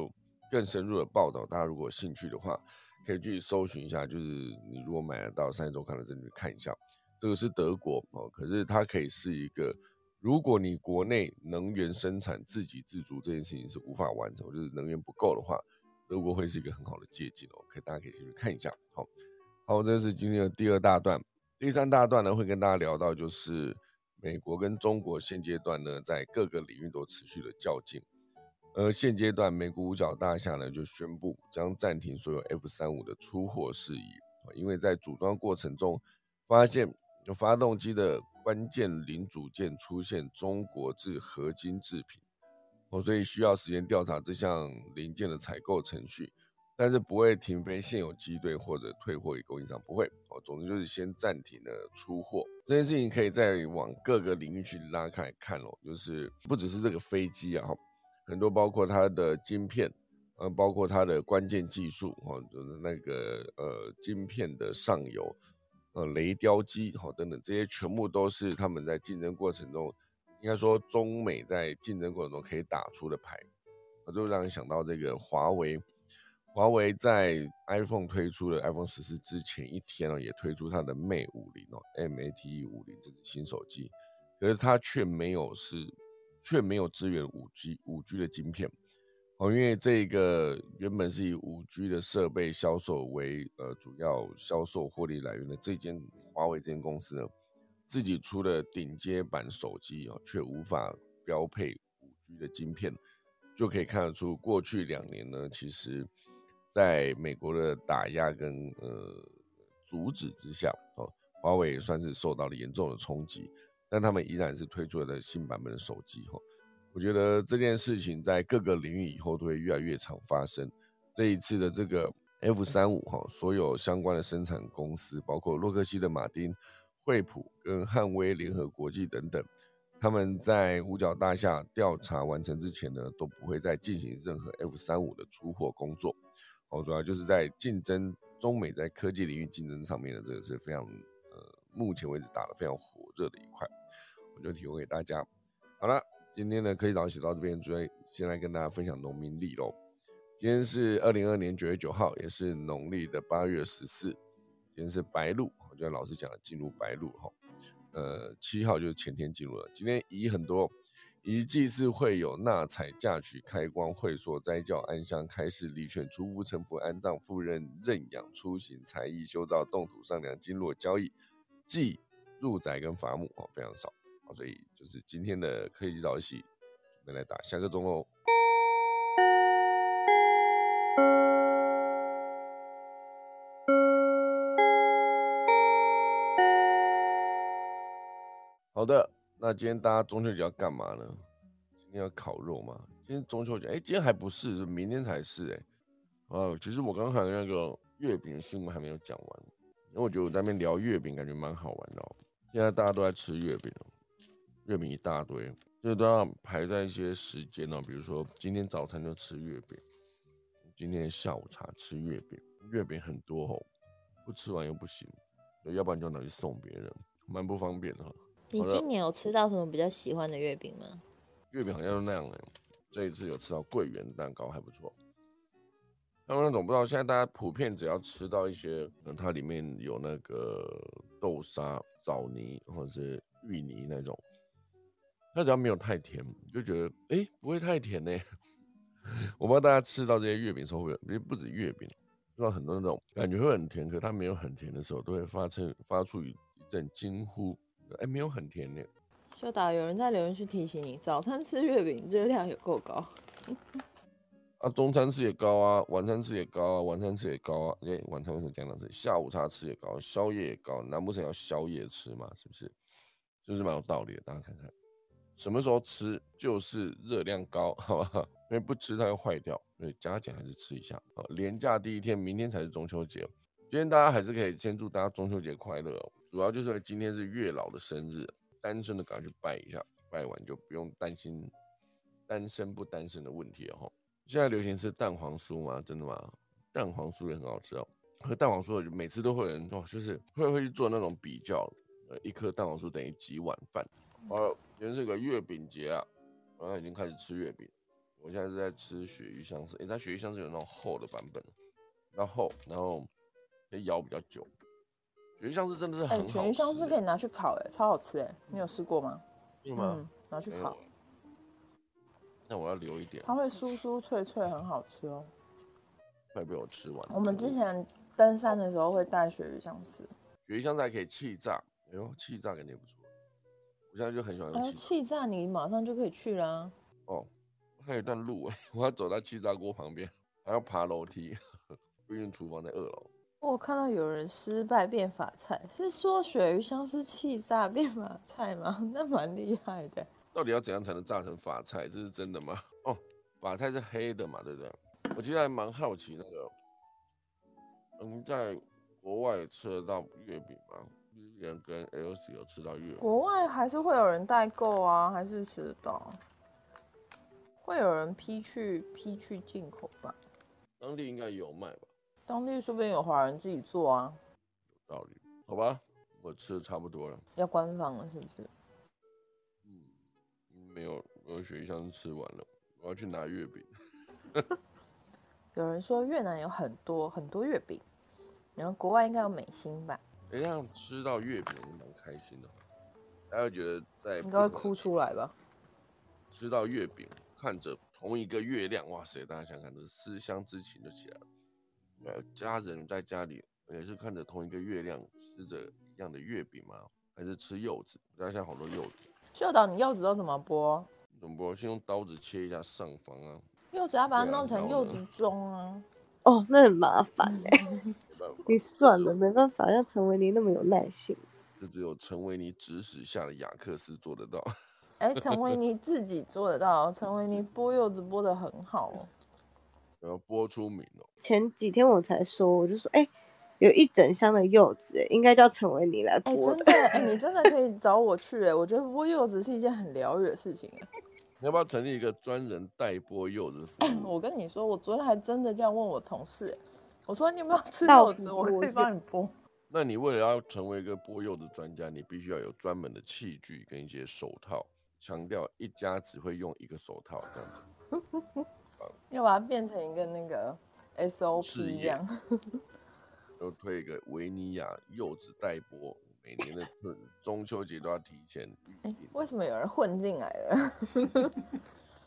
[0.55, 2.57] 更深入的报道，大家如果有兴趣的话，
[3.05, 4.07] 可以去搜寻一下。
[4.07, 4.25] 就是
[4.71, 6.73] 你如果买得到商业周刊的，真的看一下。
[7.19, 9.75] 这个是德国哦，可是它可以是一个。
[10.21, 15.59] 如果你国内能源生产自给自足这件事情是无法完成，就是能源不够的话，
[16.09, 17.59] 德国会是一个很好的借鉴哦。
[17.69, 18.73] 可以，大家可以先去看一下。
[18.95, 19.05] 好，
[19.67, 21.21] 好，这是今天的第二大段。
[21.59, 23.77] 第三大段呢，会跟大家聊到就是
[24.23, 28.01] 美国跟中国现阶段呢，在各个领域都持续的较劲。
[28.75, 34.13] 而现阶段，美国五角大厦呢就宣布将暂停所有 F 三五的出货事宜，
[34.55, 36.01] 因为在组装过程中
[36.47, 36.93] 发现
[37.25, 38.21] 有发动机的。
[38.45, 42.21] 关键零组件出现中国制合金制品，
[42.91, 46.31] 哦，所以需要时间调查这项零件的采购程序，
[46.77, 50.39] 但是不会停飞现有机队或者退货给供应商，不会哦。
[50.45, 57.67] 总之就是先暂停了出货这件事情，可以再往各个领域去拉开看哦，就是不只是这个飞机啊，
[58.25, 59.93] 很多包括它的晶片，
[60.37, 65.35] 呃，包括它的关键技术哦，就是那个呃晶片的上游。
[65.93, 69.95] 呃，雷雕机哈等等，这些全部都是他们在竞争过程中，
[70.43, 73.39] 应该说中美在竞争过程中可以打出的牌，
[74.05, 75.81] 我就让人想到这个华为，
[76.53, 83.89] 华为在 iPhone 推出的 iPhone 十四之前一天哦，也推出它的 Mate 五零哦，Mate 五零这是新手机，
[84.41, 85.77] 可是它却没有是，
[86.45, 88.71] 却没有支援五 G 五 G 的晶片。
[89.39, 96.01] 哦，因为这个原本是以五 G 的设备销售为呃主要销售获利来源的这间
[96.33, 97.27] 华为这间公司呢，
[97.85, 102.95] 自己出的顶阶版手机哦，却无法标配五 G 的晶片，
[103.57, 106.07] 就可以看得出过去两年呢，其实
[106.73, 109.29] 在美国的打压跟呃
[109.85, 111.11] 阻止之下哦，
[111.43, 113.51] 华为也算是受到了严重的冲击，
[113.95, 116.37] 但他们依然是推出了新版本的手机哈。
[116.93, 120.69] 我觉得这件事情在各个领域以后都会越来越常发生。
[121.15, 126.53] 这一次的这个 F 三五哈，所有相关的生产公司，包括洛克希德马丁、
[127.05, 129.41] 惠普跟汉威联合国际等等，
[130.01, 136.13] 他们在五角大厦调查完成之前呢，都不会再进行任何 F 三五的出货工作。
[136.71, 143.69] 哦，主要就是在竞争中美在科技领域竞争上面的这个是非常呃，目前为止打得非常火热的一块，
[144.37, 145.27] 我就提供给大家。
[145.79, 146.01] 好了。
[146.37, 149.73] 今天呢，科技早写到这边，主要先来跟大家分享农民历喽。
[150.37, 154.11] 今天是二零二年九月九号，也是农历的八月十四。
[154.75, 157.33] 今天是白露，我觉得老师讲的进入白露哈。
[157.93, 159.71] 呃，七号就是前天进入了。
[159.73, 160.69] 今天宜很多，
[161.23, 171.13] 宜祭祀会有纳采、嫁娶、开光、会所、斋教、安香、开市、礼券、出夫、成服、安葬、赴任、认养、出行、才艺、修造、动土、上梁、经络、交易、
[171.65, 172.01] 祭、
[172.41, 173.95] 入宅跟伐木哦，非常少。
[174.33, 176.45] 所以就是今天的科技早起，
[177.05, 178.07] 准备来打下个钟喽。
[188.73, 189.09] 好的，
[189.39, 191.07] 那今天大家中秋节要干嘛呢？
[191.79, 192.79] 今天要烤肉吗？
[193.07, 195.63] 今天中秋节，哎，今天还不是，是明天才是，哎。
[196.29, 199.43] 哦，其实我刚才那个月饼新闻还没有讲完，
[199.93, 202.03] 因为我觉得我在那边聊月饼，感觉蛮好玩的。
[202.53, 203.87] 现在大家都在吃月饼哦，
[204.67, 209.79] 月饼一大堆，这都要排在一些时间哦，比如说今天早餐就吃月饼，
[210.75, 212.41] 今天下午茶吃月饼，
[212.73, 213.67] 月饼很多哦，
[214.25, 215.09] 不吃完又不行，
[215.65, 216.91] 要不然就拿去送别人，
[217.27, 218.05] 蛮不方便的。
[218.51, 221.03] 你今年有吃到什么比较喜欢的月饼吗？
[221.51, 222.41] 月饼好像都那样哎，
[222.91, 224.93] 这一次有吃到桂圆蛋糕还不错。
[226.27, 230.67] 他们那种不知道，现在大家普遍只要吃到一些，嗯，它里面有那个
[231.21, 234.19] 豆沙、枣泥或者是芋泥那种，
[235.35, 238.17] 它只要没有太甜，就觉得哎不会太甜呢。
[239.37, 241.89] 我不知道大家吃到这些月饼时候会，也不止月饼，
[242.37, 246.35] 知道很多那种感觉会很甜，可它没有很甜的时候，都会发出发出一
[246.69, 247.59] 阵惊呼，
[247.99, 248.81] 哎，没有很甜呢。
[249.37, 253.05] 秀达，有人在留言区提醒你，早餐吃月饼热量也够高。
[254.59, 257.79] 啊，中餐吃也高啊，晚餐吃也高啊，晚餐吃也高啊。
[257.83, 258.93] 哎，晚餐为什么讲到这里？
[258.93, 260.83] 下午茶吃也高，宵夜也高。
[260.85, 262.33] 难不成要宵夜吃嘛？
[262.35, 262.65] 是不是？
[263.45, 264.23] 是不是蛮有道理的？
[264.25, 264.73] 大家看看，
[265.37, 268.29] 什么时候吃就是热量高， 好吧？
[268.51, 271.01] 因为不吃它会坏掉，所以加减还是吃一下。
[271.15, 273.21] 好，连假第一天，明天才是中秋节。
[273.71, 276.13] 今天大家还是可以先祝大家中秋节快乐。
[276.31, 278.27] 主要就是今天是月老的生日，
[278.61, 281.51] 单身的赶快去拜一下，拜完就不用担心
[282.27, 283.91] 单身不单身的问题了哈。
[284.27, 285.83] 现在流行吃蛋黄酥吗？
[285.83, 286.33] 真的吗？
[286.71, 287.87] 蛋黄酥也很好吃哦。
[288.21, 291.69] 喝蛋黄酥，每次都会有人哦，就是会会去做那种比较，
[292.09, 293.85] 呃，一颗蛋黄酥等于几碗饭。
[294.29, 296.05] 哦，今天是个月饼节啊，
[296.57, 297.69] 我刚已经开始吃月饼。
[298.19, 301.43] 我现在是在吃鳕鱼香丝，诶，它鳕鱼香丝有那种厚的版本，
[302.11, 303.05] 然后然后
[303.71, 304.47] 可以咬比较久。
[305.39, 306.39] 鳕鱼香丝真的是很好吃。
[306.39, 309.21] 鳕鱼香丝可以拿去烤，哎，超好吃哎，你有试过吗？
[309.65, 310.77] 嗯，拿去烤。
[312.49, 315.25] 那我要留一点，它会酥酥脆脆，很好吃哦。
[316.33, 317.07] 快被我吃完。
[317.15, 320.03] 我们之前登山的时候会带鳕鱼香丝，
[320.47, 322.97] 鳕鱼香丝还可以气炸，哎呦，气炸肯定不错。
[323.95, 324.73] 我现在就很喜欢用气。
[324.73, 326.69] 气炸你马上就可以去啦。
[327.07, 327.25] 哦，
[327.87, 330.11] 还有一段路哎， 我要走到气炸锅旁边，
[330.45, 331.33] 还要爬楼梯，
[332.09, 333.11] 毕竟厨房在二楼。
[333.39, 338.81] 我看到有人失败变法菜，是说鳕鱼香是气炸变法菜吗？
[338.93, 340.05] 那蛮厉害的。
[340.33, 341.87] 到底要怎样才能炸成法菜？
[341.87, 342.55] 这是真的吗？
[342.83, 342.97] 哦，
[343.39, 344.73] 法菜是黑的嘛，对不对？
[345.17, 346.51] 我其实还蛮好奇那个，
[348.01, 348.61] 嗯，在
[349.01, 350.85] 国外吃得到月饼吗？
[351.39, 352.99] 人跟 L C 有吃到月饼？
[352.99, 356.13] 国外还是会有人代购啊，还是吃得到？
[357.63, 360.15] 会有人批去批去进口吧？
[360.79, 361.89] 当地应该有卖吧？
[362.27, 364.13] 当地说不定有华人自己做啊。
[364.89, 365.81] 有道理，好吧，
[366.23, 367.19] 我吃的差不多了。
[367.37, 368.43] 要官方了是不是？
[369.67, 369.83] 嗯
[370.75, 372.47] 没有，我雪一箱吃完了，
[372.81, 373.65] 我要去拿月饼。
[375.55, 377.81] 有人说越南有很多很多月饼，
[378.55, 379.99] 然后国外应该有美心吧？
[380.35, 382.49] 这样吃到月饼蛮开心的，
[383.31, 385.33] 大家觉得在应该会哭出来吧？
[386.29, 389.25] 吃到月饼，看着同一个月亮，哇塞！
[389.25, 391.27] 大家想想，这思乡之情就起来了。
[392.07, 395.01] 呃，家人在家里也是看着同一个月亮，
[395.37, 396.81] 吃着一样的月饼吗？
[397.15, 398.01] 还是吃柚子？
[398.19, 399.09] 大家现在好多柚子。
[399.33, 400.85] 秀导，你柚子都怎么剥？
[401.21, 401.55] 怎么剥？
[401.55, 403.41] 先用刀子切一下上方啊。
[403.71, 405.81] 柚子要把它弄成柚子盅啊。
[406.25, 407.61] 哦，那很麻烦 哎。
[408.47, 411.17] 你算了，没办法，像陈维尼那么有耐心。
[411.61, 414.43] 就只有陈维尼指使下的雅克斯做得到。
[414.99, 419.07] 哎，陈维尼自己做得到，陈维尼剥柚子剥得很好哦。
[420.03, 421.07] 要剥出名哦。
[421.19, 423.09] 前几天我才说，我就说，哎。
[423.61, 426.33] 有一整箱的柚子，哎，应该叫陈维尼来剥。
[426.33, 430.89] 哎，真的，哎，你真的可以找我去，哎，我觉得剥柚子是一件很疗愈的事情，哎。
[431.39, 434.15] 你要不要成立一个专人代剥柚子服务？
[434.15, 436.57] 我跟你说，我昨天还真的这样问我同事，
[437.07, 439.29] 我说你有没有吃柚子，我可以帮你剥。
[439.69, 444.65] 那你为了要成为一个剥柚子专家，你必须要有专门的器具跟一些手套，
[445.01, 448.47] 强调一家只会用一个手套，这样子。
[449.11, 450.57] 要把它变成一个那个
[450.97, 452.07] SOP 一样。
[453.39, 458.79] 都推一个维尼亚柚子代播，每年的春 中秋节都要提前预
[459.13, 460.73] 为什么有人混进来了？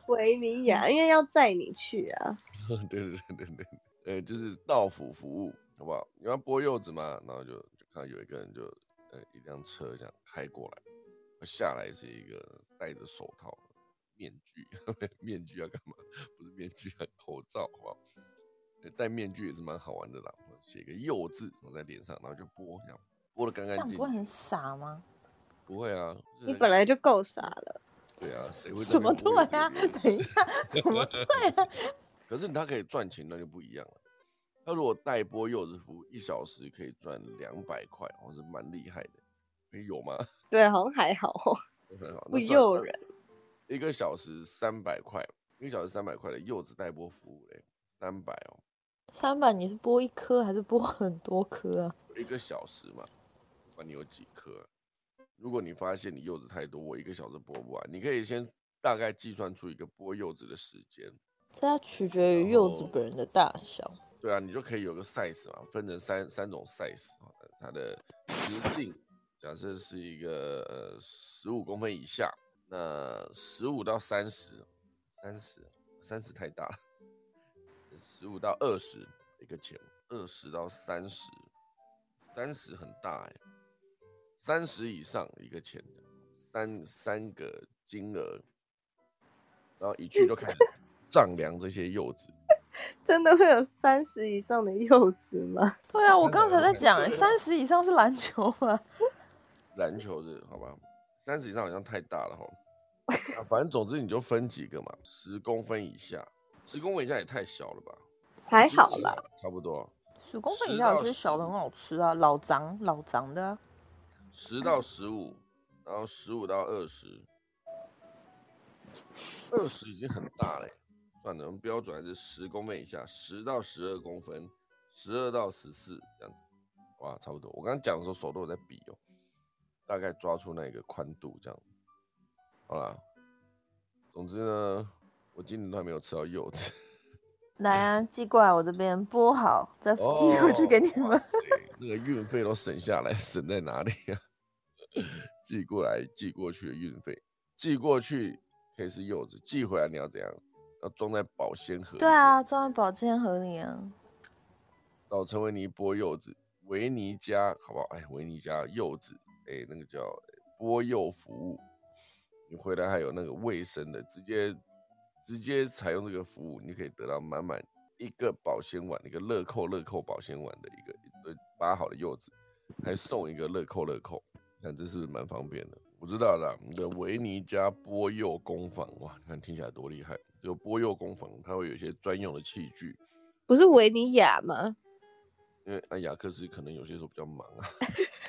[0.08, 2.38] 维尼亚，因为要载你去啊。
[2.90, 3.66] 对对对对对，
[4.06, 6.08] 呃，就是到府服务，好不好？
[6.16, 8.64] 你要剥柚子嘛，然后就就看到有一个人就
[9.12, 10.82] 呃一辆车这样开过来，
[11.46, 13.56] 下来是一个戴着手套、
[14.16, 14.68] 面具，
[15.20, 15.94] 面具要干嘛？
[16.38, 17.98] 不是面具，口罩，好不好？
[18.96, 20.34] 戴面具也是蛮好玩的啦。
[20.62, 23.00] 写个柚字我在脸上，然后就剥，这样
[23.38, 23.98] 剥的干干净净。
[23.98, 25.02] 不会很傻吗？
[25.66, 27.82] 不会啊，你本来就够傻了。
[28.20, 28.84] 对啊，谁会？
[28.84, 29.70] 什么对啊？
[29.70, 30.32] 等一下，
[30.70, 31.68] 什么对啊？
[32.28, 33.94] 可是他可以赚钱，那就不一样了。
[34.66, 39.20] 他如果代播柚子服一小时可以赚两百块，我是蛮厉害的。
[39.88, 40.18] 有吗？
[40.50, 41.56] 对，好像还好哦，
[42.00, 42.94] 很好，不诱人。
[43.68, 45.24] 一个小时三百块，
[45.60, 47.62] 一个小时三百块的柚子代播服务嘞，
[48.00, 48.58] 三百哦，
[49.14, 51.96] 三百你是播一颗还是播很多颗啊？
[52.16, 53.04] 一个小时嘛，
[53.78, 54.66] 管你有几颗啊、
[55.36, 58.44] 如果你发现你柚子太多，我一个小时剥不完，你可以先
[58.82, 61.08] 大概计算出一个剥柚子的时间。
[61.52, 63.88] 这要取决于柚子本人的大小。
[64.20, 67.96] 对啊，你就可以有个 size 嘛，分成三三种 size 啊，它的
[68.28, 68.92] 直径
[69.40, 72.34] 假设是一个呃十五公分以下，
[72.68, 74.66] 那十五到三十，
[75.12, 75.62] 三十
[76.02, 76.76] 三十太大了，
[78.00, 79.08] 十五到二十
[79.40, 79.78] 一个球，
[80.10, 81.30] 二十到三十，
[82.36, 83.36] 三十很大哎、
[84.48, 86.02] 三十以上一个钱的，
[86.38, 88.40] 三三个金额，
[89.78, 90.58] 然后一去就开始
[91.10, 92.30] 丈量这些柚子。
[93.04, 95.76] 真的会有三十以上的柚子吗？
[95.92, 98.80] 对啊，我三刚才在讲、三十以上是篮球吗？
[99.76, 100.74] 篮球是，好吧，
[101.26, 102.46] 三十以上好像太大了哈。
[103.38, 106.26] 啊，反正总之你就分几个嘛，十公分以下，
[106.64, 107.94] 十公分以下也太小了吧？
[108.46, 109.90] 还好啦，差不多。
[110.22, 113.60] 十公分以下有到15些小的很好吃啊，老长老长的、啊。
[114.40, 115.36] 十到十五，
[115.84, 117.20] 然后十五到二十，
[119.50, 120.72] 二十已经很大嘞。
[121.24, 124.48] 算了，我们标准还是十公分以下，十到十二公分，
[124.94, 126.40] 十二到十四这样子。
[127.00, 127.50] 哇，差不多。
[127.54, 128.96] 我刚刚讲的时候手都有在比哦，
[129.88, 131.60] 大概抓出那个宽度这样。
[132.68, 132.96] 好啦，
[134.14, 134.88] 总之呢，
[135.34, 136.72] 我今年都还没有吃到柚子。
[137.58, 140.04] 来啊，寄过来我这边剥好，再寄
[140.40, 141.18] 回去给你们。
[141.18, 141.38] 塞
[141.80, 144.20] 那个运费都省下来，省在哪里啊？
[145.44, 147.22] 寄过来、寄过去的运费，
[147.56, 148.40] 寄过去
[148.76, 150.32] 可以是柚子，寄回来你要怎样？
[150.84, 151.98] 要装在保鲜盒。
[151.98, 153.76] 对，啊，装在保鲜盒里啊。
[155.10, 156.36] 找陈维尼剥柚子，
[156.66, 157.86] 维尼家好不好？
[157.92, 160.00] 哎，维尼家柚子，哎，那个叫
[160.60, 161.60] 剥柚服务，
[162.52, 164.54] 你回来还有那个卫生的，直接
[165.28, 167.62] 直接采用这个服务，你可以得到满满
[167.98, 172.32] 一个保鲜碗，一个乐扣乐扣保鲜碗的一个一堆扒好的柚子，
[172.82, 174.24] 还送一个乐扣乐扣，
[174.62, 175.78] 看这是蛮方便的？
[176.00, 180.18] 我知道了，你的维尼加剥柚工坊，哇，你看听起来多厉害！
[180.42, 182.98] 这个剥柚工坊，它会有一些专用的器具，
[183.46, 184.78] 不是维尼亚吗？
[185.66, 187.68] 因为啊，雅克斯可能有些时候比较忙啊。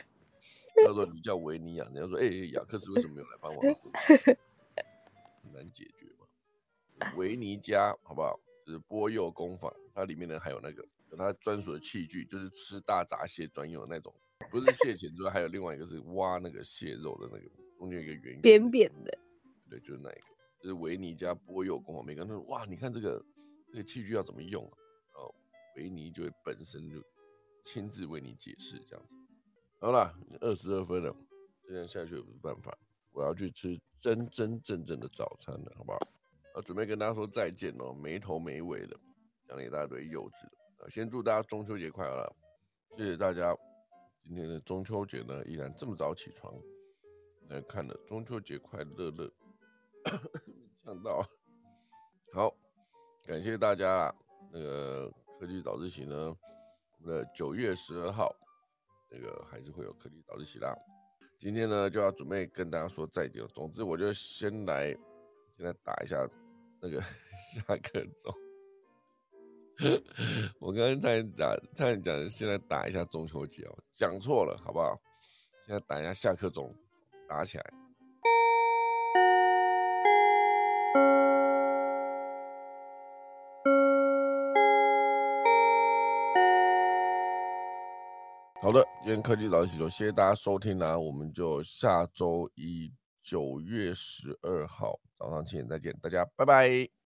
[0.85, 3.63] 他说你叫维尼亚，人家说，哎、雅克斯为什么没有来帮忙？
[5.45, 6.18] 很难解决嘛。
[7.17, 8.39] 维尼家好不好？
[8.67, 14.15] 就是波柚工坊，它里面呢还有那个有它专属的器具，就是吃大闸蟹专用的那种，
[14.51, 19.19] 不是蟹钳之外，还有另外一个是挖那个蟹肉的那个，中间一个圆圆扁扁的，
[19.71, 20.27] 对，就是那一个，
[20.61, 23.25] 就是维尼家波柚工坊，每个人都说哇，你看这个
[23.73, 24.77] 这个器具要怎么用啊？
[25.15, 25.35] 然后
[25.77, 27.03] 维尼就会本身就
[27.65, 29.15] 亲自为你解释这样子。
[29.81, 31.17] 好啦，二十二分了，
[31.67, 32.77] 这样下去也不是办法，
[33.13, 35.99] 我要去吃真真正正的早餐了，好不好？
[36.59, 38.99] 啊，准备跟大家说再见哦，没头没尾的
[39.47, 42.37] 讲了一大堆幼稚的啊，先祝大家中秋节快乐，
[42.97, 43.57] 谢谢大家。
[44.25, 46.53] 今天的中秋节呢，依然这么早起床
[47.49, 49.33] 来看的中秋节快乐乐。
[50.85, 51.25] 呛到。
[52.33, 52.53] 好，
[53.25, 54.15] 感谢大家啊。
[54.53, 56.35] 那个科技早自习呢，
[56.99, 58.35] 我们的九月十二号，
[59.11, 60.77] 那个还是会有科技早自习啦。
[61.39, 63.49] 今天呢，就要准备跟大家说再见了。
[63.55, 64.91] 总之，我就先来，
[65.57, 66.29] 先来打一下
[66.81, 67.01] 那个
[67.53, 68.35] 下课钟。
[70.59, 75.01] 我刚刚在讲，在讲，现在打一下中秋节哦，讲错了，好不好？
[75.67, 76.75] 现在打一下下课钟，
[77.29, 77.65] 打起来。
[88.61, 96.99] 好的，今天科技早起就谢谢大家收听啦、我们就下周一九月十二号早上七点再见，大家拜拜。